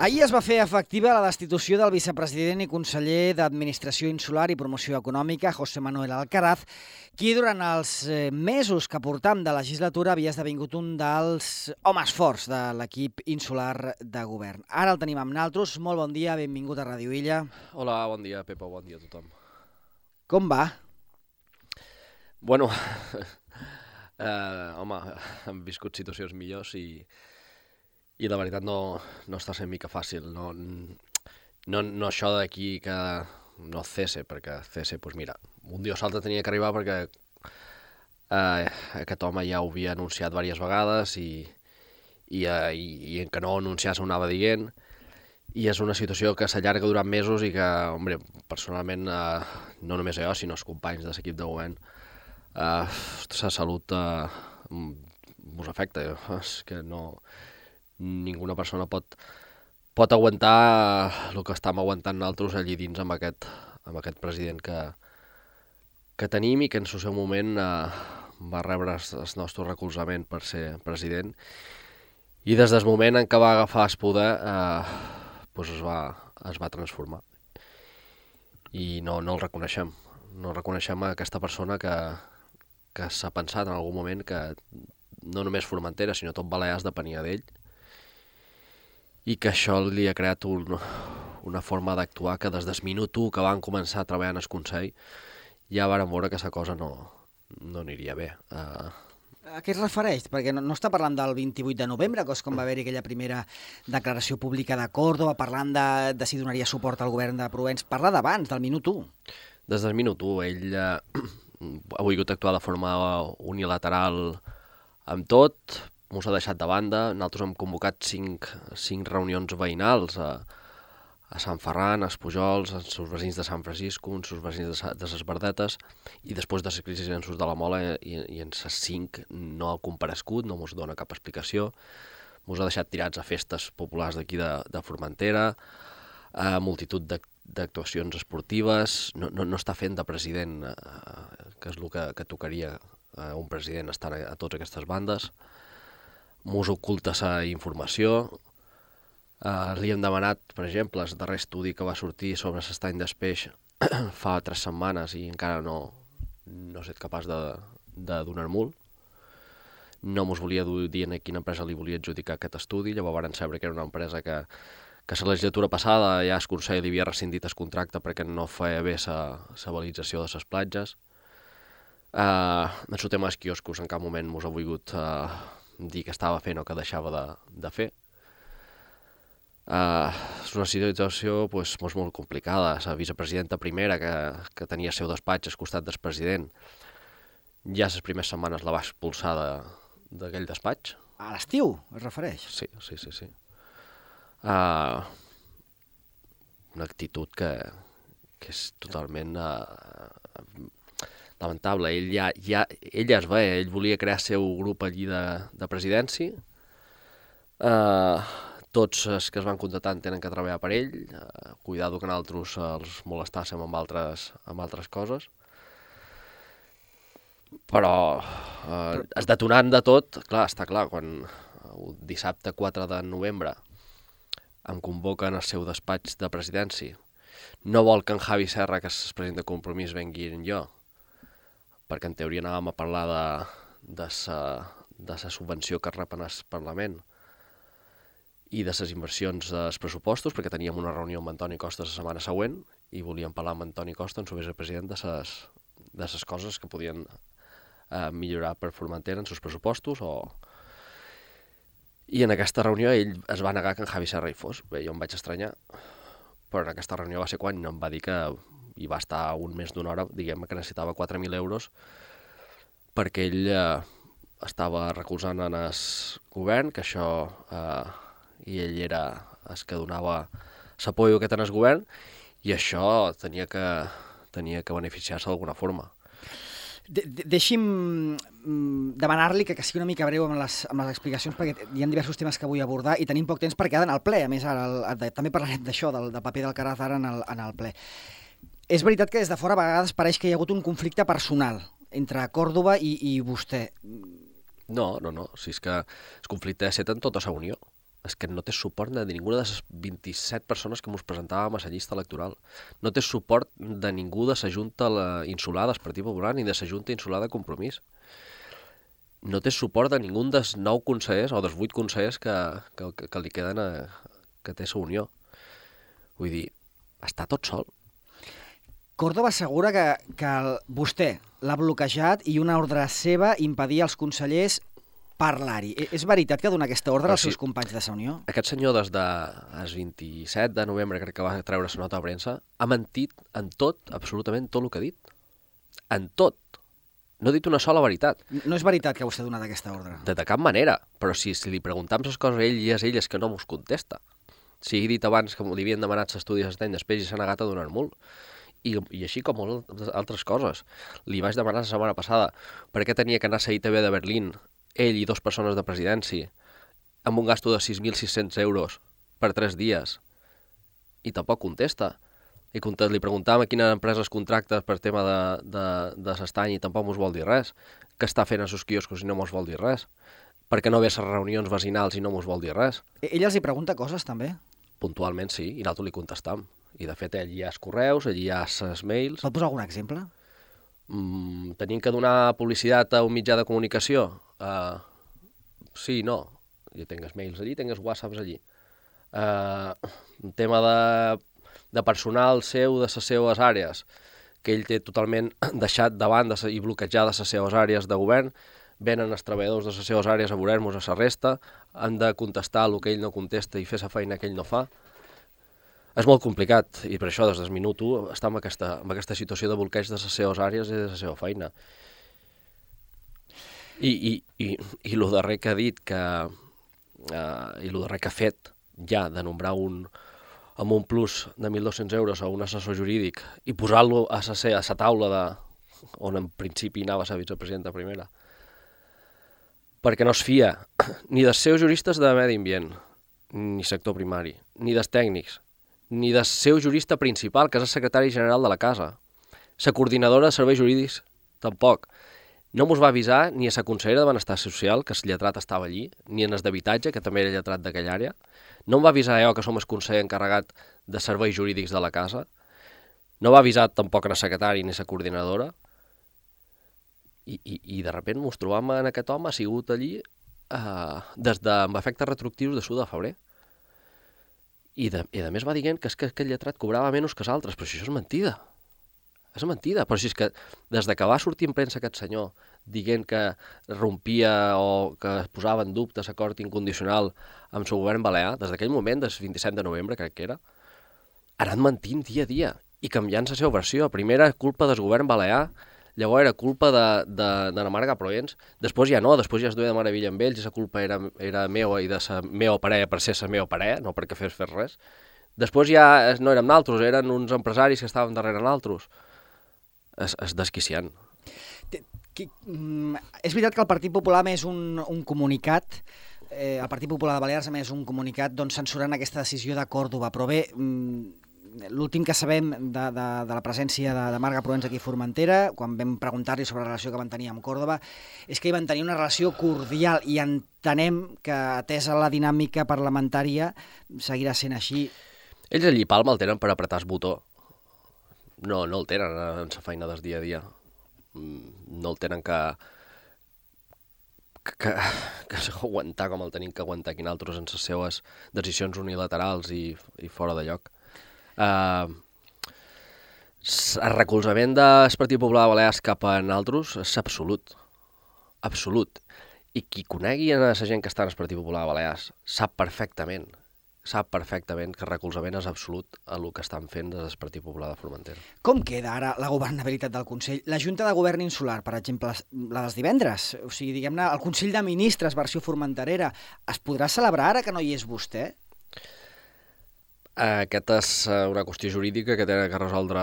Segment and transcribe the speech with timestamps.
[0.00, 4.96] Ahir es va fer efectiva la destitució del vicepresident i conseller d'Administració Insular i Promoció
[4.96, 6.62] Econòmica, José Manuel Alcaraz,
[7.20, 12.48] qui durant els eh, mesos que portam de legislatura havia esdevingut un dels homes forts
[12.48, 14.64] de l'equip insular de govern.
[14.72, 15.76] Ara el tenim amb naltros.
[15.84, 17.42] Molt bon dia, benvingut a Radio Illa.
[17.76, 19.28] Hola, bon dia, Pepa, bon dia a tothom.
[20.24, 20.70] Com va?
[22.40, 22.72] Bueno,
[24.16, 25.04] eh, home,
[25.44, 27.04] hem viscut situacions millors i,
[28.20, 28.78] i la veritat no,
[29.28, 30.26] no està sent mica fàcil.
[30.34, 32.96] No, no, no això d'aquí que
[33.72, 35.36] no cese, perquè cese, doncs mira,
[35.68, 38.68] un dia o l'altre tenia que arribar perquè eh,
[39.00, 41.30] aquest home ja ho havia anunciat diverses vegades i,
[42.30, 42.86] i, eh, i,
[43.16, 44.70] i en que no anunciar s'ho anava dient
[45.58, 49.40] i és una situació que s'allarga durant mesos i que, hombre, personalment, eh,
[49.82, 51.76] no només jo, sinó els companys de l'equip de govern,
[52.54, 53.00] eh,
[53.42, 54.28] la salut eh,
[55.58, 56.04] us afecta.
[56.38, 57.02] És que no,
[58.00, 59.16] ninguna persona pot,
[59.94, 63.46] pot aguantar el que estem aguantant nosaltres allí dins amb aquest,
[63.84, 64.78] amb aquest president que,
[66.16, 67.90] que tenim i que en el seu moment eh,
[68.52, 71.34] va rebre el nostre recolzament per ser president.
[72.48, 74.94] I des del moment en què va agafar el poder eh,
[75.54, 76.00] doncs es, va,
[76.48, 77.20] es va transformar.
[78.72, 79.92] I no, no el reconeixem.
[80.40, 81.92] No reconeixem aquesta persona que,
[82.96, 84.38] que s'ha pensat en algun moment que
[85.20, 87.42] no només Formentera, sinó tot Balears depenia d'ell
[89.24, 90.78] i que això li ha creat un,
[91.44, 94.48] una forma d'actuar que des del minut 1 que van començar a treballar en el
[94.48, 94.90] Consell
[95.70, 96.90] ja varen veure que aquesta cosa no,
[97.60, 98.32] no aniria bé.
[98.50, 98.90] Uh...
[99.50, 100.28] A què es refereix?
[100.30, 103.02] Perquè no, no està parlant del 28 de novembre, que és com va haver-hi aquella
[103.02, 103.40] primera
[103.90, 107.86] declaració pública de Córdoba, parlant de, de si donaria suport al govern de Provence.
[107.88, 109.06] Parla d'abans, del minut 1.
[109.70, 110.42] Des del minut 1.
[110.46, 110.98] Ell eh,
[111.98, 112.92] ha volgut actuar de forma
[113.38, 114.20] unilateral
[115.10, 115.80] amb tot,
[116.10, 117.10] mos ha deixat de banda.
[117.14, 120.30] Nosaltres hem convocat cinc, cinc reunions veïnals a,
[121.30, 124.94] a Sant Ferran, a Espujols, als seus veïns de Sant Francisco, als seus veïns de,
[124.98, 125.78] de les Verdetes,
[126.26, 129.70] i després de les crisis en de la Mola i, i en les cinc no
[129.70, 131.70] ha comparescut, no mos dona cap explicació,
[132.46, 135.52] mos ha deixat tirats a festes populars d'aquí de, de Formentera,
[136.34, 141.86] a multitud d'actuacions esportives, no, no, no està fent de president, eh, que és el
[141.90, 142.74] que, que tocaria
[143.18, 145.30] a un president estar a, a totes aquestes bandes,
[146.44, 148.40] mos oculta la informació.
[149.40, 153.48] Uh, li hem demanat, per exemple, el darrer estudi que va sortir sobre l'estany d'espeix
[154.22, 155.78] fa tres setmanes i encara no,
[156.46, 157.40] no he estat capaç de,
[157.96, 158.74] de donar-me'l.
[160.02, 163.60] No mos volia dir a quina empresa li volia adjudicar aquest estudi, llavors van saber
[163.60, 164.44] que era una empresa que,
[165.06, 168.82] que la legislatura passada ja el Consell li havia rescindit el contracte perquè no feia
[168.82, 170.96] bé la valització de les platges.
[172.12, 175.28] Uh, el tema dels quioscos en cap moment mos ha volgut uh,
[175.88, 177.24] dir que estava fent o que deixava de,
[177.64, 177.90] de fer.
[179.70, 180.10] Uh,
[180.42, 182.72] és una situació pues, molt, molt complicada.
[182.84, 184.14] La vicepresidenta primera, que,
[184.58, 186.48] que tenia seu despatx al costat del president,
[187.64, 190.96] ja les primeres setmanes la va expulsar d'aquell de, despatx.
[191.20, 192.48] A l'estiu, es refereix?
[192.50, 193.12] Sí, sí, sí.
[193.14, 193.28] sí.
[194.40, 195.04] Uh,
[196.74, 197.52] una actitud que,
[198.40, 199.50] que és totalment uh,
[201.40, 201.90] lamentable.
[201.96, 205.24] Ell ja, ja, ell ja es veia, ell volia crear el seu grup allí de,
[205.56, 206.36] de presidència.
[207.60, 208.20] Uh,
[208.72, 212.56] tots els que es van contratar tenen que treballar per ell, uh, cuidado que nosaltres
[212.64, 215.26] els molestàssim amb altres, amb altres coses.
[217.70, 221.24] Però uh, es detonant de tot, clar, està clar, quan
[221.70, 223.56] el dissabte 4 de novembre
[224.70, 226.98] em convoquen al seu despatx de presidència,
[227.64, 230.62] no vol que en Javi Serra, que president de Compromís, vengui jo,
[231.90, 233.24] perquè en teoria anàvem a parlar de,
[233.98, 234.38] de, sa,
[234.96, 237.00] de sa subvenció que rep en el Parlament
[238.50, 242.22] i de les inversions dels pressupostos, perquè teníem una reunió amb Antoni Costa la setmana
[242.22, 242.58] següent
[242.94, 245.34] i volíem parlar amb Antoni Costa, en su vicepresident, de ses,
[245.94, 250.14] de ses coses que podien eh, millorar per Formentera en seus pressupostos o...
[252.10, 254.64] I en aquesta reunió ell es va negar que en Javi Serra hi fos.
[254.66, 255.52] Bé, jo em vaig estranyar,
[256.50, 258.16] però en aquesta reunió va ser quan em va dir que
[258.80, 261.70] i va estar un mes d'una hora, diguem que necessitava 4.000 euros
[262.96, 263.80] perquè ell eh,
[264.46, 265.82] estava recolzant en el
[266.34, 267.08] govern, que això,
[267.52, 267.84] eh,
[268.50, 269.04] i ell era
[269.50, 270.24] el que donava
[270.80, 271.84] l'apoio que tenia el govern,
[272.46, 273.64] i això tenia que,
[274.32, 275.90] tenia que beneficiar-se d'alguna forma.
[276.90, 280.94] De, de, deixi'm mm, demanar-li que, que sigui una mica breu amb les, amb les
[280.96, 283.84] explicacions, perquè hi ha diversos temes que vull abordar i tenim poc temps perquè ha
[283.84, 284.24] d'anar al ple.
[284.26, 287.06] A més, ara el, el, també parlarem d'això, del, del paper del Caraz ara en
[287.12, 287.70] el, en el ple.
[288.70, 291.02] És veritat que des de fora a vegades pareix que hi ha hagut un conflicte
[291.02, 291.56] personal
[291.90, 293.64] entre Còrdoba i, i vostè.
[294.70, 295.24] No, no, no.
[295.34, 297.58] Si és que el conflicte ha estat en tota la Unió.
[298.06, 301.60] és que no té suport de ninguna de les 27 persones que ens presentàvem a
[301.60, 302.36] la llista electoral.
[302.80, 304.86] No té suport de ningú de la Junta
[305.28, 307.80] Insular del Partit Popular ni de la Junta Insular de Compromís.
[309.20, 312.36] No té suport de ningú dels nou consellers o dels vuit consellers que,
[312.76, 313.68] que, que, que li queden a,
[314.42, 315.10] que té la Unió.
[316.16, 316.46] Vull dir,
[317.04, 317.68] està tot sol.
[319.00, 320.30] Córdoba assegura que, que
[320.76, 321.14] vostè
[321.48, 324.58] l'ha bloquejat i una ordre seva impedia als consellers
[325.16, 325.70] parlar-hi.
[325.72, 328.16] E, és veritat que dona aquesta ordre Però als seus sí, companys de la Unió?
[328.28, 329.04] Aquest senyor, des de
[329.62, 333.48] el 27 de novembre, crec que va treure la nota a premsa, ha mentit en
[333.48, 335.14] tot, absolutament tot el que ha dit.
[335.96, 336.36] En tot.
[337.24, 338.20] No ha dit una sola veritat.
[338.44, 339.96] No és veritat que vostè ha donat aquesta ordre?
[340.04, 340.76] De, de cap manera.
[341.00, 343.32] Però si, si li preguntam les coses a ell i és ell és que no
[343.32, 343.96] mos contesta.
[344.60, 347.48] Si he dit abans que li havien demanat l'estudi d'estany, després i s'ha negat a
[347.48, 347.96] donar molt
[348.64, 350.64] i, i així com moltes altres coses.
[351.06, 352.30] Li vaig demanar la setmana passada
[352.74, 354.30] per què tenia que anar a la ITV de Berlín,
[354.74, 356.30] ell i dues persones de presidència,
[357.04, 358.78] amb un gasto de 6.600 euros
[359.20, 359.98] per tres dies,
[361.04, 361.96] i tampoc contesta.
[362.52, 365.20] I li preguntàvem a quines empreses contractes per tema de,
[365.54, 365.66] de,
[365.96, 367.54] de s'estany i tampoc mos vol dir res.
[367.96, 369.86] Que està fent a sus quioscos i no mos vol dir res.
[370.50, 372.82] Per què no ve a reunions vecinals i no mos vol dir res?
[373.00, 374.32] E, ella els hi pregunta coses, també?
[374.82, 376.42] Puntualment sí, i nosaltres li contestam.
[376.80, 379.20] I de fet allí hi ha els correus, allí hi ha els mails...
[379.20, 380.00] Pot posar algun exemple?
[380.88, 384.06] Mm, tenim que donar publicitat a un mitjà de comunicació?
[384.40, 384.80] Uh,
[385.76, 386.22] sí, no.
[386.72, 388.38] Jo tinc els mails allí, tinc els whatsapps allí.
[389.12, 389.92] Uh,
[390.24, 393.84] un tema de, de personal seu de les seues àrees,
[394.40, 395.28] que ell té totalment
[395.66, 396.10] deixat de,
[396.48, 398.32] i bloquejades les seves àrees de govern,
[398.80, 401.36] venen els treballadors de les seves àrees a veure-nos a la resta,
[401.74, 404.48] han de contestar el que ell no contesta i fer la feina que ell no
[404.48, 404.70] fa
[406.00, 409.16] és molt complicat i per això des del minut 1 està en aquesta, en aquesta
[409.18, 411.50] situació de bloqueig de les seves àrees i de la seva feina.
[413.80, 414.12] I, i,
[414.44, 414.48] i,
[414.90, 416.00] i el darrer que ha dit que,
[417.10, 418.52] eh, i el darrer que ha fet
[418.90, 419.82] ja de nombrar un,
[420.60, 424.62] amb un plus de 1.200 euros a un assessor jurídic i posar-lo a la a
[424.62, 425.24] sa taula de,
[425.98, 428.08] on en principi anava a ser vicepresidenta primera
[429.80, 430.52] perquè no es fia
[431.08, 432.68] ni dels seus juristes de medi ambient,
[433.32, 435.40] ni sector primari, ni dels tècnics,
[435.90, 438.94] ni del seu jurista principal, que és el secretari general de la casa.
[439.66, 441.02] La coordinadora de serveis jurídics,
[441.42, 441.88] tampoc.
[442.52, 445.66] No mos va avisar ni a la consellera de Benestar Social, que el lletrat estava
[445.66, 448.14] allí, ni en el d'habitatge, que també era lletrat d'aquella àrea.
[448.66, 450.54] No em va avisar jo, que som el conseller encarregat
[450.86, 452.24] de serveis jurídics de la casa.
[453.20, 455.50] No va avisar tampoc la secretari ni la coordinadora.
[457.26, 461.42] I, i, i de sobte ens trobam en aquest home, ha sigut allí eh, des
[461.42, 463.14] de, amb efectes retroactius de sud de febrer.
[464.76, 467.24] I de, i de més va dient que és que aquell lletrat cobrava menys que
[467.24, 468.36] els altres, però això és mentida.
[469.34, 470.30] És mentida, però si és que
[470.74, 472.32] des de que va sortir en premsa aquest senyor
[472.66, 473.20] dient que
[473.68, 477.12] rompia o que posava en dubte l'acord incondicional
[477.50, 480.40] amb el govern balear, des d'aquell moment, des 27 de novembre, crec que era,
[481.38, 482.50] ha anat mentint dia a dia
[482.80, 483.88] i canviant la seva versió.
[483.88, 485.48] Primera, culpa del govern balear,
[486.00, 488.36] Llavors era culpa de, de, de la Marga Proens.
[488.64, 490.98] Després ja no, després ja es duia de meravella amb ells i la culpa era,
[491.20, 494.34] era meva i de la meva parella per ser la meva parella, no perquè fes
[494.36, 494.78] fer res.
[495.40, 495.86] Després ja
[496.20, 498.88] no érem naltros, eren uns empresaris que estaven darrere naltros.
[500.00, 500.88] És, és desquiciant.
[502.20, 505.78] Mm, és veritat que el Partit Popular més un, un comunicat
[506.30, 509.66] eh, el Partit Popular de Balears a més un comunicat doncs, censurant aquesta decisió de
[509.66, 511.29] Còrdoba, però bé, mm,
[511.70, 515.38] l'últim que sabem de, de, de la presència de, de Marga Provenç aquí a Formentera,
[515.56, 517.80] quan vam preguntar-li sobre la relació que van tenir amb Còrdoba,
[518.30, 523.50] és que hi van tenir una relació cordial i entenem que, atesa la dinàmica parlamentària,
[523.98, 524.86] seguirà sent així.
[525.50, 527.16] Ells allí Palma el tenen per apretar el botó.
[528.46, 530.42] No, no el tenen en sa feina del dia a dia.
[531.14, 532.40] Mm, no el tenen que,
[534.56, 534.74] que,
[535.28, 539.64] que aguantar com el tenim que aguantar aquí nosaltres en les seues decisions unilaterals i,
[539.98, 540.70] i fora de lloc
[541.40, 541.88] eh,
[543.80, 547.54] el recolzament del Partit Popular de Balears cap a nosaltres és absolut.
[548.44, 549.00] Absolut.
[549.56, 552.52] I qui conegui a la gent que està en el Partit Popular de Balears sap
[552.60, 553.24] perfectament,
[553.82, 557.72] sap perfectament que recolzament és absolut a el que estan fent des del Partit Popular
[557.72, 558.20] de Formentera.
[558.46, 560.44] Com queda ara la governabilitat del Consell?
[560.46, 562.12] La Junta de Govern Insular, per exemple,
[562.52, 566.12] la dels divendres, o sigui, diguem-ne, el Consell de Ministres versió formenterera,
[566.46, 568.28] es podrà celebrar ara que no hi és vostè?
[570.20, 573.02] Aquesta és eh, una qüestió jurídica que té que resoldre...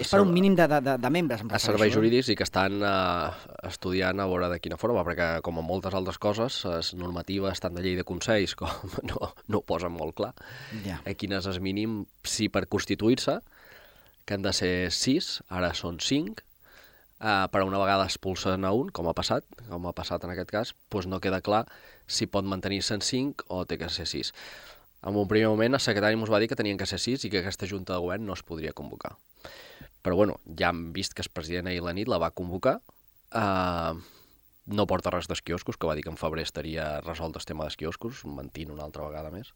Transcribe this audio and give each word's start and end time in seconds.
És 0.00 0.10
per 0.10 0.22
un 0.24 0.32
mínim 0.32 0.56
de, 0.56 0.64
de, 0.72 0.94
de 0.98 1.10
membres, 1.12 1.44
em 1.44 1.52
A 1.52 1.60
serveis 1.60 1.92
jurídics 1.94 2.30
i 2.32 2.36
que 2.38 2.46
estan 2.46 2.80
uh, 2.80 3.36
estudiant 3.68 4.18
a 4.18 4.26
veure 4.26 4.48
de 4.50 4.58
quina 4.64 4.78
forma, 4.80 5.04
perquè 5.06 5.28
com 5.44 5.60
en 5.60 5.66
moltes 5.68 5.94
altres 5.94 6.18
coses, 6.18 6.62
les 6.64 6.94
normatives 6.98 7.60
tant 7.60 7.76
de 7.76 7.84
llei 7.84 7.98
de 8.00 8.06
consells 8.08 8.56
com 8.58 8.72
no, 9.10 9.30
no 9.46 9.60
ho 9.60 9.66
posen 9.68 9.92
molt 9.94 10.16
clar. 10.18 10.32
Ja. 10.86 10.98
Eh, 11.04 11.14
quin 11.20 11.36
és 11.36 11.46
el 11.46 11.60
mínim, 11.62 12.00
si 12.24 12.48
per 12.48 12.64
constituir-se, 12.66 13.38
que 14.24 14.36
han 14.36 14.44
de 14.44 14.54
ser 14.56 14.72
sis, 14.92 15.38
ara 15.52 15.74
són 15.76 16.00
cinc, 16.02 16.42
eh, 17.20 17.44
per 17.52 17.62
una 17.62 17.78
vegada 17.78 18.08
expulsen 18.08 18.64
a 18.64 18.72
un, 18.72 18.88
com 18.88 19.06
ha 19.06 19.14
passat, 19.14 19.46
com 19.68 19.86
ha 19.86 19.94
passat 19.94 20.24
en 20.24 20.32
aquest 20.34 20.50
cas, 20.56 20.74
doncs 20.90 21.12
no 21.12 21.20
queda 21.20 21.44
clar 21.44 21.66
si 22.08 22.26
pot 22.26 22.48
mantenir-se 22.48 22.96
en 22.96 23.04
5 23.04 23.46
o 23.52 23.62
té 23.68 23.78
que 23.78 23.92
ser 23.92 24.08
6. 24.08 24.32
En 25.06 25.16
un 25.16 25.28
primer 25.30 25.48
moment 25.48 25.78
el 25.78 25.82
secretari 25.82 26.18
ens 26.18 26.30
va 26.32 26.40
dir 26.42 26.48
que 26.50 26.58
tenien 26.58 26.78
que 26.78 26.86
ser 26.90 26.98
6 26.98 27.28
i 27.28 27.30
que 27.30 27.42
aquesta 27.42 27.68
junta 27.70 27.94
de 27.94 28.02
govern 28.02 28.26
no 28.26 28.34
es 28.34 28.42
podria 28.42 28.74
convocar. 28.74 29.14
Però 30.02 30.16
bueno, 30.18 30.38
ja 30.58 30.72
hem 30.72 30.92
vist 30.94 31.14
que 31.14 31.22
el 31.22 31.30
president 31.34 31.68
ahir 31.70 31.82
la 31.84 31.94
nit 31.94 32.08
la 32.10 32.18
va 32.18 32.32
convocar, 32.34 32.78
eh, 33.34 33.94
no 34.68 34.86
porta 34.86 35.12
res 35.14 35.28
dels 35.30 35.42
quioscos, 35.42 35.76
que 35.76 35.88
va 35.88 35.94
dir 35.96 36.04
que 36.04 36.12
en 36.12 36.20
febrer 36.20 36.44
estaria 36.44 37.00
resolt 37.00 37.36
el 37.36 37.46
tema 37.48 37.64
dels 37.64 37.78
quioscos, 37.80 38.24
mentint 38.26 38.74
una 38.74 38.84
altra 38.84 39.06
vegada 39.06 39.32
més. 39.32 39.52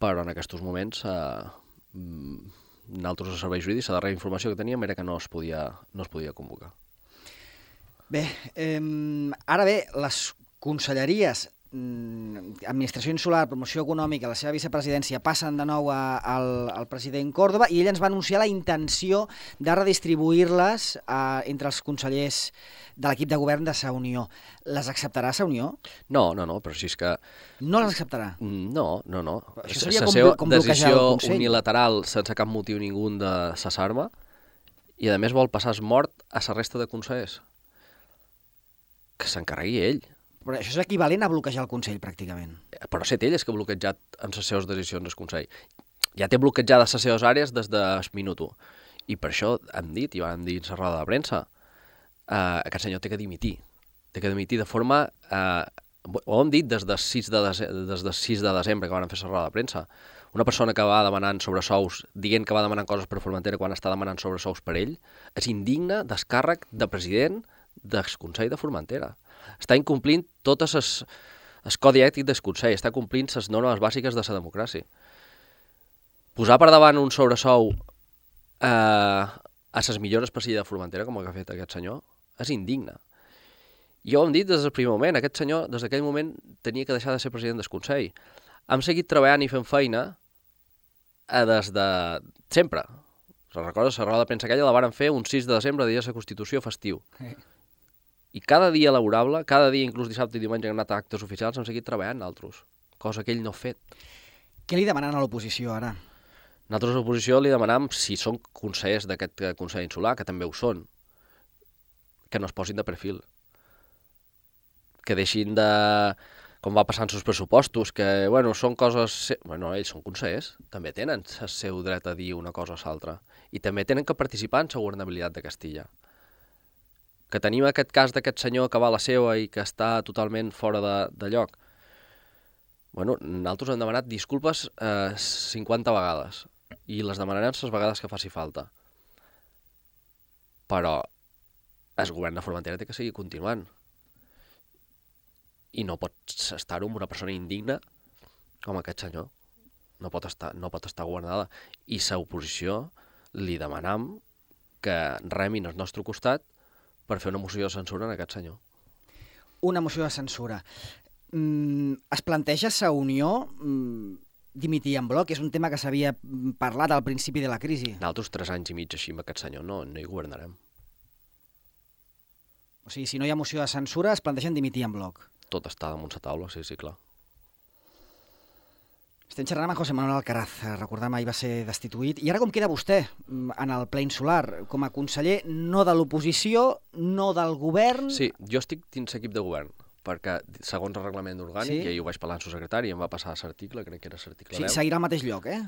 Però 0.00 0.24
en 0.24 0.32
aquests 0.32 0.62
moments 0.64 1.04
eh, 1.04 1.44
nosaltres 1.92 3.34
els 3.34 3.42
serveis 3.44 3.64
jurídics, 3.64 3.90
la 3.90 3.98
darrera 3.98 4.16
informació 4.16 4.52
que 4.52 4.60
teníem 4.60 4.86
era 4.86 4.96
que 4.96 5.04
no 5.04 5.18
es 5.20 5.28
podia, 5.28 5.66
no 5.92 6.06
es 6.06 6.12
podia 6.12 6.32
convocar. 6.32 6.72
Bé, 8.10 8.24
eh, 8.56 8.80
ara 9.46 9.66
bé, 9.68 9.84
les 9.94 10.22
conselleries 10.58 11.46
mm, 11.46 11.59
Administració 11.70 13.12
Insular, 13.14 13.44
Promoció 13.46 13.84
Econòmica, 13.84 14.26
la 14.26 14.34
seva 14.34 14.50
vicepresidència 14.56 15.20
passen 15.22 15.54
de 15.60 15.66
nou 15.68 15.86
a, 15.94 16.18
al, 16.18 16.48
al 16.74 16.88
president 16.90 17.30
Córdoba 17.30 17.68
i 17.70 17.78
ell 17.78 17.92
ens 17.92 18.00
va 18.02 18.08
anunciar 18.10 18.40
la 18.42 18.48
intenció 18.50 19.28
de 19.62 19.76
redistribuir-les 19.78 20.96
eh, 20.98 21.20
entre 21.52 21.70
els 21.70 21.78
consellers 21.86 22.40
de 22.96 23.06
l'equip 23.06 23.30
de 23.30 23.38
govern 23.38 23.62
de 23.68 23.74
Sa 23.78 23.92
Unió. 23.94 24.26
Les 24.66 24.90
acceptarà 24.90 25.30
Sa 25.32 25.46
Unió? 25.46 25.70
No, 26.10 26.34
no, 26.34 26.44
no, 26.50 26.58
però 26.58 26.74
si 26.74 26.90
és 26.90 26.98
que... 26.98 27.14
No 27.62 27.84
les 27.84 27.94
acceptarà? 27.94 28.32
No, 28.42 28.88
no, 29.06 29.22
no. 29.22 29.38
Això 29.62 29.86
seria 29.86 30.02
com, 30.02 30.14
seva 30.16 30.34
com 30.40 30.50
bloquejar 30.50 30.90
el 30.90 30.98
decisió 30.98 31.08
Consell. 31.14 31.38
unilateral 31.38 32.02
sense 32.10 32.34
cap 32.34 32.50
motiu 32.50 32.82
ningú 32.82 33.06
de 33.22 33.34
cessar-me 33.62 34.10
i 35.00 35.08
a 35.08 35.22
més 35.22 35.32
vol 35.32 35.48
passar 35.48 35.78
mort 35.80 36.10
a 36.34 36.42
la 36.48 36.58
resta 36.58 36.82
de 36.82 36.90
consellers. 36.90 37.38
Que 39.22 39.30
s'encarregui 39.30 39.78
ell. 39.86 40.02
Però 40.40 40.56
això 40.56 40.72
és 40.72 40.80
equivalent 40.80 41.20
a 41.22 41.28
bloquejar 41.28 41.66
el 41.66 41.68
Consell, 41.68 41.98
pràcticament. 42.00 42.54
Però 42.88 43.04
set 43.04 43.24
ell 43.26 43.34
és 43.36 43.44
que 43.44 43.52
ha 43.52 43.56
bloquejat 43.58 44.20
en 44.24 44.32
les 44.36 44.46
seves 44.46 44.68
decisions 44.70 45.10
el 45.10 45.16
Consell. 45.18 45.48
Ja 46.16 46.30
té 46.32 46.40
bloquejades 46.40 46.94
les 46.96 47.04
seves 47.04 47.24
àrees 47.28 47.52
des 47.52 47.68
del 47.68 48.08
minut 48.16 48.40
1. 48.46 48.70
I 49.12 49.18
per 49.20 49.30
això 49.34 49.58
hem 49.76 49.92
dit, 49.96 50.16
i 50.16 50.24
vam 50.24 50.46
dir 50.46 50.56
en 50.62 50.70
la 50.70 50.78
roda 50.78 51.02
de 51.02 51.10
premsa, 51.10 51.42
eh, 51.44 52.60
aquest 52.64 52.88
senyor 52.88 53.04
té 53.04 53.12
que 53.12 53.20
dimitir. 53.20 53.58
Té 54.12 54.24
que 54.24 54.32
dimitir 54.32 54.58
de 54.62 54.68
forma... 54.68 55.04
Eh, 55.28 55.64
ho 56.08 56.40
hem 56.40 56.48
dit 56.48 56.64
des 56.64 56.86
del 56.88 56.96
6 56.96 57.28
de, 57.28 57.40
des 57.92 58.02
del 58.06 58.14
6 58.16 58.40
de 58.40 58.52
desembre 58.56 58.88
que 58.88 58.96
van 58.96 59.10
fer 59.12 59.20
la 59.20 59.28
roda 59.28 59.44
de 59.50 59.54
premsa. 59.58 59.84
Una 60.32 60.46
persona 60.48 60.72
que 60.72 60.86
va 60.86 61.02
demanant 61.04 61.42
sobresous, 61.44 62.06
dient 62.14 62.46
que 62.48 62.56
va 62.56 62.62
demanant 62.64 62.88
coses 62.88 63.10
per 63.10 63.20
Formentera 63.20 63.58
quan 63.60 63.76
està 63.76 63.92
demanant 63.92 64.16
sobresous 64.22 64.62
per 64.64 64.78
ell, 64.80 64.96
és 65.36 65.50
indigne 65.52 66.00
del 66.08 66.24
càrrec 66.32 66.64
de 66.70 66.88
president 66.88 67.42
del 67.82 68.08
Consell 68.22 68.48
de 68.48 68.56
Formentera. 68.56 69.16
Està 69.58 69.76
incomplint 69.78 70.24
totes 70.46 70.74
les 70.78 70.94
el 71.64 71.76
codi 71.76 72.00
ètic 72.04 72.24
del 72.24 72.40
Consell, 72.40 72.74
està 72.74 72.92
complint 72.94 73.28
les 73.34 73.50
normes 73.52 73.80
bàsiques 73.82 74.16
de 74.16 74.24
la 74.24 74.36
democràcia. 74.38 74.86
Posar 76.34 76.58
per 76.58 76.70
davant 76.70 76.96
un 76.96 77.10
sobresou 77.12 77.72
eh, 78.64 79.24
a 79.28 79.82
les 79.86 80.00
millores 80.00 80.30
per 80.30 80.42
de 80.42 80.64
Formentera, 80.64 81.04
com 81.04 81.18
el 81.18 81.24
que 81.24 81.30
ha 81.30 81.36
fet 81.36 81.50
aquest 81.52 81.76
senyor, 81.76 82.00
és 82.40 82.50
indigne. 82.50 82.96
Jo 84.08 84.22
ho 84.22 84.26
hem 84.26 84.32
dit 84.32 84.48
des 84.48 84.62
del 84.62 84.72
primer 84.72 84.94
moment, 84.94 85.16
aquest 85.16 85.36
senyor 85.36 85.68
des 85.68 85.82
d'aquell 85.82 86.02
moment 86.02 86.32
tenia 86.62 86.86
que 86.86 86.96
deixar 86.96 87.12
de 87.12 87.20
ser 87.20 87.30
president 87.30 87.60
del 87.60 87.68
Consell. 87.68 88.08
Hem 88.70 88.80
seguit 88.82 89.08
treballant 89.10 89.44
i 89.44 89.50
fent 89.52 89.66
feina 89.68 90.16
eh, 91.28 91.44
des 91.44 91.72
de 91.76 91.86
sempre. 92.48 92.86
Se'n 93.52 93.66
recorda, 93.66 93.90
la 93.90 94.06
roda 94.06 94.22
de 94.22 94.30
premsa 94.30 94.46
aquella 94.46 94.64
la 94.64 94.72
varen 94.72 94.94
fer 94.96 95.10
un 95.10 95.26
6 95.26 95.44
de 95.44 95.52
desembre, 95.52 95.86
dia 95.86 96.00
de 96.00 96.06
la 96.06 96.16
Constitució 96.16 96.62
festiu. 96.64 97.02
I 98.32 98.40
cada 98.40 98.70
dia 98.70 98.92
laborable, 98.94 99.42
cada 99.44 99.72
dia, 99.74 99.86
inclús 99.86 100.08
dissabte 100.10 100.38
i 100.38 100.42
diumenge, 100.42 100.68
hem 100.68 100.76
anat 100.76 100.92
a 100.94 101.00
actes 101.02 101.24
oficials, 101.26 101.58
hem 101.58 101.66
seguit 101.66 101.86
treballant 101.86 102.22
altres, 102.22 102.62
cosa 102.98 103.24
que 103.26 103.34
ell 103.34 103.42
no 103.42 103.50
ha 103.50 103.58
fet. 103.58 103.80
Què 104.70 104.78
li 104.78 104.86
demanen 104.86 105.16
a 105.16 105.22
l'oposició 105.22 105.72
ara? 105.74 105.90
Nosaltres 106.70 106.94
a 106.94 107.00
l'oposició 107.00 107.40
li 107.42 107.50
demanam 107.50 107.88
si 107.90 108.14
són 108.14 108.36
consellers 108.54 109.08
d'aquest 109.10 109.42
eh, 109.42 109.54
Consell 109.58 109.82
Insular, 109.88 110.14
que 110.14 110.26
també 110.28 110.46
ho 110.46 110.52
són, 110.54 110.84
que 112.30 112.38
no 112.38 112.46
es 112.46 112.54
posin 112.54 112.78
de 112.78 112.84
perfil. 112.86 113.18
Que 115.02 115.16
deixin 115.18 115.56
de... 115.58 115.66
com 116.62 116.76
va 116.78 116.84
passant 116.86 117.10
els 117.10 117.26
pressupostos, 117.26 117.90
que, 117.90 118.06
bueno, 118.30 118.54
són 118.54 118.76
coses... 118.78 119.32
Bueno, 119.42 119.72
ells 119.74 119.90
són 119.90 120.04
consellers, 120.06 120.52
també 120.70 120.94
tenen 120.94 121.26
el 121.26 121.50
seu 121.50 121.82
dret 121.82 122.06
a 122.06 122.14
dir 122.14 122.30
una 122.38 122.54
cosa 122.54 122.78
o 122.78 122.80
l'altra. 122.84 123.16
I 123.50 123.58
també 123.58 123.82
tenen 123.82 124.06
que 124.06 124.14
participar 124.14 124.62
en 124.62 124.70
la 124.70 124.84
governabilitat 124.84 125.34
de 125.34 125.42
Castilla. 125.42 125.88
Que 127.30 127.40
tenim 127.42 127.64
aquest 127.66 127.92
cas 127.94 128.12
d'aquest 128.14 128.42
senyor 128.42 128.68
que 128.70 128.80
va 128.82 128.88
a 128.90 128.96
la 128.96 129.02
seva 129.02 129.36
i 129.38 129.46
que 129.48 129.62
està 129.62 130.00
totalment 130.06 130.50
fora 130.50 130.80
de, 130.82 130.94
de 131.14 131.30
lloc. 131.30 131.54
Bueno, 132.92 133.14
nosaltres 133.22 133.70
hem 133.74 133.82
demanat 133.82 134.08
disculpes 134.10 134.64
eh, 134.82 135.14
50 135.14 135.94
vegades 135.94 136.44
i 136.90 137.04
les 137.06 137.20
demanarem 137.22 137.54
les 137.54 137.72
vegades 137.72 138.02
que 138.02 138.10
faci 138.10 138.32
falta. 138.34 138.66
Però 140.70 140.96
el 142.02 142.12
govern 142.16 142.38
de 142.38 142.42
Formentera 142.42 142.78
té 142.80 142.86
que 142.88 142.96
seguir 142.96 143.14
continuant. 143.14 143.62
I 145.78 145.86
no 145.86 145.98
pots 146.02 146.50
estar-ho 146.56 146.88
amb 146.90 146.98
una 146.98 147.08
persona 147.10 147.34
indigna 147.34 147.78
com 148.64 148.78
aquest 148.80 149.06
senyor. 149.06 149.28
No 150.00 150.10
pot 150.10 150.26
estar, 150.26 150.50
no 150.56 150.70
pot 150.72 150.86
estar 150.88 151.06
governada. 151.06 151.46
I 151.86 152.00
l'oposició 152.10 152.80
li 153.38 153.58
demanam 153.60 154.16
que 154.82 154.96
remin 155.36 155.68
al 155.68 155.76
nostre 155.76 156.02
costat 156.02 156.42
per 157.10 157.18
fer 157.18 157.34
una 157.34 157.42
moció 157.42 157.66
de 157.66 157.74
censura 157.74 158.06
en 158.06 158.14
aquest 158.14 158.38
senyor. 158.38 158.56
Una 159.66 159.82
moció 159.84 160.06
de 160.06 160.10
censura. 160.14 160.62
Mm, 161.32 161.98
es 162.14 162.22
planteja 162.26 162.70
sa 162.70 162.90
unió 162.94 163.50
mm, 163.58 164.14
dimitir 164.54 164.96
en 164.98 165.10
bloc? 165.10 165.30
És 165.34 165.42
un 165.42 165.50
tema 165.50 165.70
que 165.70 165.78
s'havia 165.78 166.14
parlat 166.58 166.94
al 166.94 167.04
principi 167.06 167.42
de 167.42 167.50
la 167.50 167.60
crisi. 167.62 167.96
Nosaltres 167.98 168.32
tres 168.34 168.54
anys 168.54 168.72
i 168.72 168.78
mig 168.78 168.96
així 168.96 169.14
amb 169.14 169.24
aquest 169.24 169.44
senyor 169.44 169.66
no, 169.66 169.82
no 169.84 170.00
hi 170.00 170.08
governarem. 170.08 170.56
O 172.86 172.90
sigui, 172.90 173.06
si 173.06 173.20
no 173.20 173.26
hi 173.26 173.30
ha 173.30 173.38
moció 173.38 173.60
de 173.60 173.68
censura, 173.70 174.14
es 174.16 174.22
plantegen 174.24 174.56
dimitir 174.56 174.86
en 174.86 174.96
bloc. 174.96 175.22
Tot 175.50 175.66
està 175.68 175.90
damunt 175.92 176.14
la 176.14 176.22
taula, 176.24 176.48
sí, 176.50 176.64
sí, 176.66 176.78
clar. 176.80 176.96
Estem 179.30 179.46
xerrant 179.46 179.70
amb 179.70 179.78
José 179.78 179.94
Manuel 179.94 180.16
Alcaraz, 180.18 180.56
recordem 180.80 181.14
ahir 181.14 181.28
va 181.28 181.34
ser 181.36 181.60
destituït. 181.68 182.18
I 182.24 182.32
ara 182.32 182.40
com 182.42 182.50
queda 182.50 182.66
vostè 182.70 182.96
mm, 183.28 183.52
en 183.62 183.70
el 183.76 183.84
ple 183.92 184.02
insular? 184.02 184.64
Com 184.70 184.82
a 184.82 184.90
conseller 184.90 185.36
no 185.46 185.84
de 185.86 185.94
l'oposició, 185.94 186.64
no 186.98 187.28
del 187.36 187.54
govern... 187.60 188.10
Sí, 188.10 188.32
jo 188.50 188.58
estic 188.58 188.82
dins 188.90 189.14
l'equip 189.14 189.30
de 189.36 189.44
govern, 189.46 189.70
perquè 190.06 190.40
segons 190.66 190.98
el 190.98 191.06
reglament 191.06 191.44
orgànic, 191.46 191.70
Sí? 191.70 191.78
sí? 191.78 191.86
i 191.86 191.92
ahir 191.92 192.02
ho 192.02 192.08
vaig 192.08 192.18
parlar 192.18 192.40
amb 192.40 192.48
el 192.50 192.56
secretari, 192.56 192.90
em 192.90 192.98
va 192.98 193.08
passar 193.12 193.36
l'article, 193.38 193.86
crec 193.86 194.02
que 194.02 194.10
era 194.10 194.18
l'article 194.18 194.58
Sí, 194.58 194.64
10. 194.66 194.74
seguirà 194.80 194.98
al 194.98 195.04
mateix 195.06 195.22
lloc, 195.28 195.46
eh? 195.46 195.60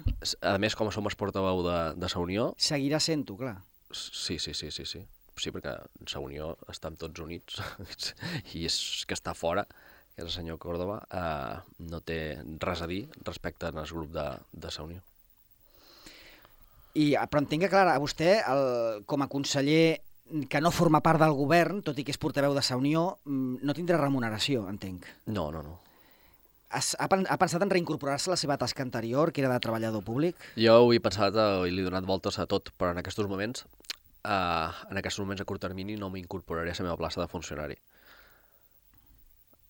A 0.42 0.56
més, 0.58 0.74
com 0.74 0.90
som 0.90 1.06
el 1.06 1.14
portaveu 1.22 1.62
de, 1.62 1.78
de 2.02 2.10
la 2.16 2.22
Unió, 2.26 2.50
Seguirà 2.58 2.98
sent-ho, 2.98 3.38
clar. 3.38 3.60
sí, 3.94 4.40
sí, 4.42 4.54
sí, 4.58 4.72
sí, 4.74 4.84
sí. 4.84 5.04
Sí, 5.38 5.54
perquè 5.54 5.78
la 5.78 6.20
Unió 6.20 6.56
estem 6.68 6.98
tots 6.98 7.22
units 7.22 7.62
i 8.58 8.66
és 8.66 8.76
que 9.06 9.14
està 9.14 9.32
fora, 9.38 9.62
que 10.12 10.22
és 10.22 10.28
el 10.28 10.34
senyor 10.34 10.58
Córdoba, 10.60 11.00
eh, 11.08 11.56
no 11.88 12.00
té 12.04 12.38
res 12.60 12.82
a 12.84 12.88
dir 12.90 13.06
respecte 13.24 13.70
al 13.70 13.84
grup 13.88 14.12
de, 14.12 14.28
de 14.52 14.72
la 14.76 14.84
Unió. 14.84 15.02
I, 16.92 17.14
ah, 17.16 17.24
però 17.26 17.40
entenc 17.40 17.64
que, 17.64 17.70
clar, 17.72 17.86
a 17.88 18.00
vostè, 18.00 18.42
el, 18.52 19.04
com 19.08 19.24
a 19.24 19.30
conseller 19.32 20.02
que 20.48 20.60
no 20.60 20.72
forma 20.72 21.00
part 21.04 21.20
del 21.20 21.32
govern, 21.36 21.80
tot 21.84 21.98
i 21.98 22.04
que 22.04 22.12
és 22.12 22.20
portaveu 22.20 22.54
de 22.56 22.64
sa 22.64 22.76
Unió, 22.76 23.18
mm, 23.24 23.64
no 23.64 23.76
tindrà 23.76 24.00
remuneració, 24.00 24.66
entenc. 24.68 25.08
No, 25.26 25.50
no, 25.52 25.62
no. 25.64 25.78
Has, 26.72 26.94
ha, 26.96 27.08
ha 27.08 27.38
pensat 27.40 27.64
en 27.64 27.72
reincorporar-se 27.72 28.30
a 28.30 28.32
la 28.32 28.40
seva 28.40 28.56
tasca 28.60 28.84
anterior, 28.84 29.32
que 29.32 29.42
era 29.42 29.52
de 29.52 29.60
treballador 29.60 30.04
públic? 30.04 30.36
Jo 30.56 30.78
ho 30.84 30.92
he 30.92 31.00
pensat 31.04 31.36
eh, 31.36 31.48
i 31.68 31.72
li 31.72 31.84
he 31.84 31.88
donat 31.88 32.08
voltes 32.08 32.38
a 32.40 32.46
tot, 32.48 32.72
però 32.80 32.92
en 32.92 33.00
aquests 33.00 33.24
moments, 33.28 33.66
eh, 34.24 34.68
en 34.92 35.00
aquests 35.00 35.20
moments 35.20 35.44
a 35.44 35.48
curt 35.48 35.64
termini, 35.64 35.98
no 36.00 36.08
m'incorporaré 36.12 36.72
a 36.72 36.78
la 36.78 36.88
meva 36.88 37.00
plaça 37.00 37.20
de 37.20 37.28
funcionari. 37.28 37.76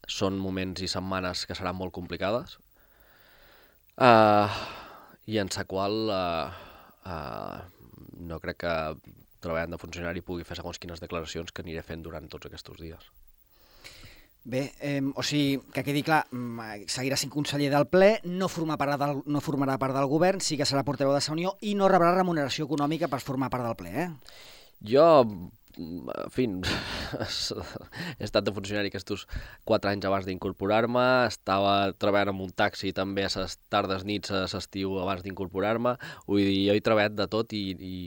Són 0.09 0.39
moments 0.39 0.83
i 0.83 0.91
setmanes 0.91 1.47
que 1.47 1.55
seran 1.55 1.79
molt 1.79 1.95
complicades 1.95 2.59
eh, 3.97 4.49
i 5.27 5.39
en 5.39 5.51
la 5.57 5.65
qual 5.65 5.99
eh, 6.11 6.51
eh, 7.07 7.59
no 8.29 8.41
crec 8.41 8.63
que 8.65 8.77
treballant 9.43 9.75
de 9.75 9.81
funcionari 9.83 10.23
pugui 10.23 10.47
fer 10.47 10.59
segons 10.59 10.79
quines 10.79 11.03
declaracions 11.03 11.53
que 11.53 11.63
aniré 11.63 11.83
fent 11.83 12.03
durant 12.03 12.29
tots 12.31 12.47
aquests 12.47 12.79
dies. 12.81 13.11
Bé, 14.45 14.73
eh, 14.81 15.01
o 15.15 15.23
sigui, 15.23 15.61
que 15.71 15.85
quedi 15.87 16.03
clar, 16.03 16.25
mm, 16.35 16.89
seguirà 16.91 17.17
sent 17.17 17.31
conseller 17.31 17.71
del 17.71 17.87
ple, 17.87 18.17
no, 18.25 18.49
formar 18.51 18.77
part 18.79 18.99
del, 18.99 19.21
no 19.27 19.41
formarà 19.41 19.77
part 19.79 19.95
del 19.95 20.09
govern, 20.11 20.43
sí 20.43 20.57
que 20.59 20.67
serà 20.67 20.83
portaveu 20.83 21.15
de 21.15 21.21
sa 21.23 21.35
Unió 21.37 21.55
i 21.61 21.77
no 21.79 21.91
rebrà 21.91 22.11
remuneració 22.17 22.67
econòmica 22.67 23.07
per 23.07 23.21
formar 23.23 23.51
part 23.51 23.69
del 23.69 23.77
ple, 23.79 23.93
eh? 23.95 24.09
Jo, 24.83 25.07
en 25.79 26.31
fi, 26.33 26.47
he 28.19 28.25
estat 28.27 28.45
de 28.47 28.55
funcionari 28.55 28.91
aquests 28.93 29.27
quatre 29.69 29.93
anys 29.93 30.09
abans 30.09 30.29
d'incorporar-me, 30.29 31.05
estava 31.29 31.93
treballant 31.99 32.35
en 32.35 32.43
un 32.47 32.55
taxi 32.57 32.93
també 32.97 33.27
a 33.27 33.33
les 33.35 33.59
tardes, 33.73 34.07
nits, 34.09 34.33
a 34.33 34.45
l'estiu 34.47 34.99
abans 35.03 35.23
d'incorporar-me, 35.25 35.97
vull 36.27 36.43
dir, 36.43 36.59
jo 36.69 36.77
he 36.77 36.85
treballat 36.85 37.17
de 37.19 37.29
tot 37.31 37.55
i, 37.57 37.63
i, 37.77 38.01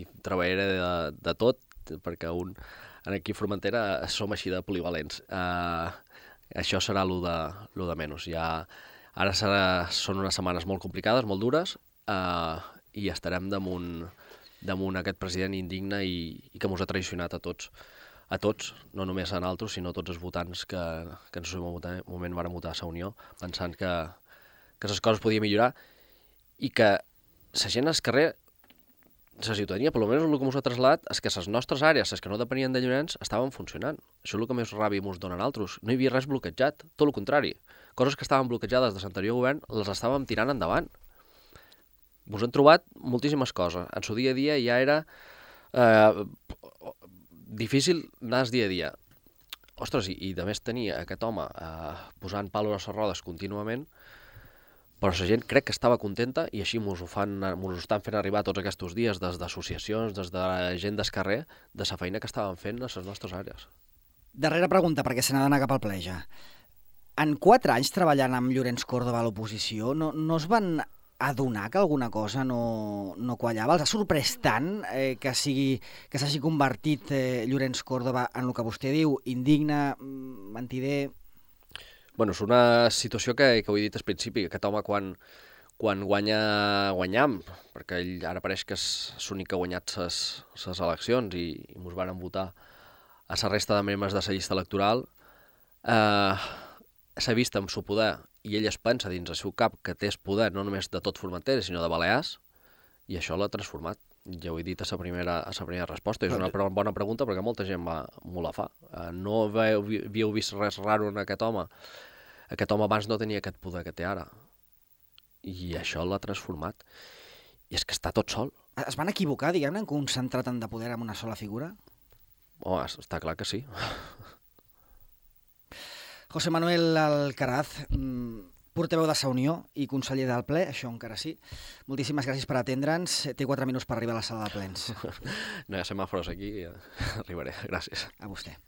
i 0.00 0.06
treballaré 0.24 0.70
de, 0.76 0.92
de 1.20 1.36
tot 1.38 1.60
perquè 2.04 2.30
un, 2.30 2.54
en 3.06 3.16
aquí 3.16 3.34
Formentera 3.34 4.06
som 4.12 4.32
així 4.32 4.52
de 4.52 4.62
polivalents. 4.62 5.22
Uh, 5.28 5.90
això 6.60 6.80
serà 6.82 7.04
lo 7.06 7.20
de, 7.24 7.36
lo 7.78 7.88
de 7.88 7.96
menys. 7.98 8.28
Ja, 8.30 8.66
ara 9.14 9.34
serà, 9.36 9.62
són 9.94 10.20
unes 10.22 10.36
setmanes 10.36 10.66
molt 10.68 10.82
complicades, 10.82 11.26
molt 11.28 11.42
dures, 11.42 11.76
uh, 12.10 12.60
i 12.94 13.08
estarem 13.12 13.48
damunt, 13.50 14.04
damunt 14.66 14.98
aquest 15.00 15.18
president 15.20 15.56
indigne 15.56 16.02
i, 16.04 16.20
i 16.52 16.58
que 16.58 16.68
ens 16.68 16.82
ha 16.84 16.88
traicionat 16.90 17.34
a 17.34 17.40
tots 17.42 17.70
a 18.30 18.38
tots, 18.38 18.74
no 18.94 19.02
només 19.04 19.32
a 19.34 19.40
nosaltres, 19.42 19.74
sinó 19.74 19.90
a 19.90 19.94
tots 19.96 20.12
els 20.12 20.20
votants 20.22 20.62
que, 20.70 20.80
que 21.34 21.40
en 21.40 21.46
el 21.46 21.50
seu 21.50 21.64
moment 21.66 22.36
van 22.38 22.48
votar 22.54 22.70
a 22.70 22.78
la 22.78 22.86
Unió, 22.86 23.08
pensant 23.40 23.74
que, 23.74 23.90
que 24.78 24.90
les 24.90 25.00
coses 25.02 25.22
podien 25.22 25.42
millorar 25.42 25.72
i 26.62 26.70
que 26.70 26.92
la 26.94 27.70
gent 27.74 27.90
al 27.90 27.98
carrer, 28.06 28.28
la 29.40 29.56
ciutadania, 29.56 29.90
per 29.90 30.02
almenys 30.02 30.28
el 30.28 30.38
que 30.38 30.46
ens 30.46 30.56
ha 30.60 30.62
traslladat, 30.62 31.04
és 31.10 31.20
que 31.24 31.32
les 31.34 31.48
nostres 31.48 31.82
àrees, 31.82 32.12
les 32.12 32.22
que 32.22 32.30
no 32.30 32.38
depenien 32.38 32.72
de 32.72 32.82
Llorenç, 32.84 33.16
estaven 33.24 33.50
funcionant. 33.50 33.98
Això 34.22 34.36
és 34.36 34.42
el 34.42 34.46
que 34.46 34.54
més 34.54 34.74
ràbia 34.76 35.02
ens 35.02 35.18
donen 35.18 35.40
altres. 35.40 35.78
No 35.82 35.90
hi 35.90 35.98
havia 35.98 36.12
res 36.12 36.28
bloquejat, 36.30 36.84
tot 36.94 37.06
el 37.08 37.14
contrari. 37.16 37.54
Coses 37.98 38.14
que 38.14 38.26
estaven 38.28 38.52
bloquejades 38.52 38.94
de 38.94 39.02
l'anterior 39.02 39.40
govern 39.40 39.64
les 39.72 39.90
estàvem 39.90 40.28
tirant 40.28 40.52
endavant. 40.52 40.86
Ens 42.28 42.44
hem 42.44 42.52
trobat 42.54 42.84
moltíssimes 42.96 43.52
coses. 43.56 43.88
En 43.96 44.06
su 44.06 44.16
dia 44.18 44.34
a 44.34 44.38
dia 44.38 44.58
ja 44.60 44.80
era 44.82 45.04
eh, 45.72 46.24
difícil 47.50 48.08
anar 48.20 48.48
dia 48.50 48.66
a 48.66 48.72
dia. 48.72 48.92
Ostres, 49.80 50.10
i, 50.12 50.16
i 50.28 50.34
de 50.36 50.44
més 50.44 50.60
tenia 50.60 51.00
aquest 51.00 51.22
home 51.24 51.46
eh, 51.48 51.94
posant 52.20 52.50
palos 52.52 52.76
a 52.76 52.80
les 52.80 52.96
rodes 52.96 53.22
contínuament, 53.24 53.86
però 55.00 55.14
la 55.16 55.26
gent 55.26 55.46
crec 55.48 55.70
que 55.70 55.72
estava 55.72 55.96
contenta 55.96 56.44
i 56.52 56.60
així 56.60 56.76
ens 56.76 57.00
ho, 57.00 57.08
fan, 57.08 57.38
ens 57.40 57.64
ho 57.64 57.76
estan 57.80 58.02
fent 58.04 58.18
arribar 58.20 58.44
tots 58.44 58.60
aquests 58.60 58.94
dies 58.94 59.18
des 59.18 59.38
d'associacions, 59.40 60.12
des 60.12 60.30
de 60.30 60.44
gent 60.76 60.96
del 61.00 61.08
de 61.08 61.84
la 61.88 61.96
feina 61.96 62.20
que 62.20 62.28
estaven 62.28 62.56
fent 62.60 62.82
a 62.82 62.84
les 62.84 63.06
nostres 63.06 63.32
àrees. 63.32 63.66
Darrera 64.32 64.68
pregunta, 64.68 65.02
perquè 65.02 65.22
se 65.22 65.32
n'ha 65.32 65.42
d'anar 65.42 65.58
cap 65.64 65.72
al 65.72 65.80
ple 65.80 65.96
ja. 66.04 66.20
En 67.16 67.34
quatre 67.36 67.72
anys 67.72 67.90
treballant 67.90 68.34
amb 68.36 68.52
Llorenç 68.52 68.84
Córdoba 68.84 69.20
a 69.20 69.24
l'oposició, 69.24 69.94
no, 69.94 70.12
no 70.12 70.36
es 70.36 70.46
van 70.46 70.82
adonar 71.20 71.68
que 71.70 71.78
alguna 71.78 72.08
cosa 72.10 72.42
no, 72.44 73.14
no 73.16 73.36
quallava? 73.36 73.76
Els 73.76 73.84
ha 73.84 73.88
sorprès 73.88 74.38
tant 74.42 74.80
eh, 74.88 75.14
que 75.20 75.34
sigui 75.36 75.76
que 76.10 76.18
s'hagi 76.18 76.40
convertit 76.42 77.12
eh, 77.12 77.44
Llorenç 77.46 77.84
Córdoba 77.86 78.24
en 78.34 78.48
el 78.48 78.54
que 78.56 78.64
vostè 78.66 78.92
diu, 78.94 79.18
indigne, 79.30 79.92
mm, 79.98 80.50
mentider... 80.56 80.98
Bueno, 82.16 82.32
és 82.32 82.40
una 82.44 82.62
situació 82.92 83.36
que, 83.36 83.60
que 83.62 83.72
ho 83.72 83.76
he 83.78 83.84
dit 83.86 83.96
al 83.96 84.04
principi, 84.08 84.46
que 84.50 84.60
home 84.66 84.82
quan, 84.84 85.12
quan 85.80 86.02
guanya, 86.08 86.40
guanyam, 86.96 87.38
perquè 87.76 88.00
ell 88.00 88.26
ara 88.28 88.42
pareix 88.44 88.64
que 88.64 88.76
és 88.76 88.86
l'únic 89.28 89.52
que 89.52 89.56
ha 89.56 89.62
guanyat 89.62 89.94
les 90.00 90.66
eleccions 90.72 91.36
i, 91.36 91.46
i 91.60 91.78
ens 91.78 91.96
van 91.96 92.16
votar 92.20 92.50
a 93.30 93.38
la 93.38 93.52
resta 93.52 93.76
de 93.76 93.84
membres 93.86 94.16
de 94.16 94.24
la 94.24 94.34
llista 94.34 94.56
electoral, 94.56 95.04
eh, 95.84 96.34
s'ha 97.20 97.36
vist 97.36 97.56
amb 97.56 97.70
su 97.70 97.84
poder 97.84 98.16
i 98.42 98.56
ell 98.56 98.68
es 98.68 98.78
pensa 98.80 99.10
dins 99.12 99.30
el 99.30 99.38
seu 99.38 99.52
cap 99.52 99.74
que 99.84 99.94
té 99.94 100.10
poder 100.24 100.50
no 100.52 100.64
només 100.64 100.88
de 100.90 101.00
tot 101.04 101.18
Formentera, 101.20 101.62
sinó 101.62 101.82
de 101.82 101.90
Balears, 101.92 102.38
i 103.10 103.18
això 103.18 103.36
l'ha 103.36 103.50
transformat. 103.52 103.98
Ja 104.42 104.52
ho 104.52 104.58
he 104.60 104.64
dit 104.64 104.80
a 104.80 104.86
la 104.90 104.98
primera, 105.00 105.38
a 105.40 105.52
la 105.56 105.66
primera 105.66 105.88
resposta. 105.88 106.26
És 106.26 106.36
una 106.36 106.50
bona 106.70 106.92
pregunta 106.92 107.26
perquè 107.26 107.42
molta 107.42 107.66
gent 107.66 107.82
va, 107.86 108.04
m'ho 108.24 108.44
la 108.44 108.52
fa. 108.54 108.68
Uh, 108.90 109.08
no 109.16 109.46
havíeu 109.48 110.32
vist 110.32 110.54
res 110.54 110.78
raro 110.78 111.08
en 111.10 111.18
aquest 111.22 111.42
home. 111.42 111.66
Aquest 112.54 112.72
home 112.72 112.86
abans 112.86 113.08
no 113.08 113.18
tenia 113.18 113.40
aquest 113.40 113.58
poder 113.62 113.82
que 113.86 113.94
té 113.96 114.06
ara. 114.06 114.26
I 115.42 115.74
això 115.80 116.04
l'ha 116.04 116.20
transformat. 116.22 116.84
I 117.70 117.78
és 117.78 117.86
que 117.86 117.96
està 117.96 118.12
tot 118.12 118.30
sol. 118.30 118.52
Es 118.86 118.96
van 118.98 119.10
equivocar, 119.12 119.52
diguem-ne, 119.56 119.82
en 119.82 119.88
concentrar 119.88 120.44
tant 120.46 120.60
de 120.60 120.68
poder 120.70 120.92
en 120.94 121.02
una 121.02 121.16
sola 121.18 121.36
figura? 121.36 121.72
Oh, 122.60 122.78
està 122.84 123.20
clar 123.22 123.36
que 123.40 123.48
sí. 123.48 123.64
José 126.30 126.50
Manuel 126.50 126.96
Alcaraz, 126.96 127.86
mm, 127.90 128.38
portaveu 128.72 129.08
de 129.10 129.16
Sa 129.18 129.26
Unió 129.32 129.56
i 129.74 129.88
conseller 129.90 130.28
del 130.28 130.44
ple, 130.46 130.62
això 130.70 130.86
encara 130.86 131.16
sí. 131.18 131.32
Moltíssimes 131.90 132.28
gràcies 132.28 132.46
per 132.46 132.60
atendre'ns. 132.60 133.16
Té 133.34 133.48
quatre 133.50 133.66
minuts 133.66 133.84
per 133.84 133.96
arribar 133.96 134.14
a 134.14 134.20
la 134.20 134.22
sala 134.22 134.46
de 134.46 134.54
plens. 134.54 134.92
No 135.68 135.74
hi 135.74 135.82
ha 135.82 135.88
semàfors 135.90 136.30
aquí, 136.30 136.52
arribaré. 137.24 137.58
Gràcies. 137.66 138.06
A 138.22 138.30
vostè. 138.30 138.60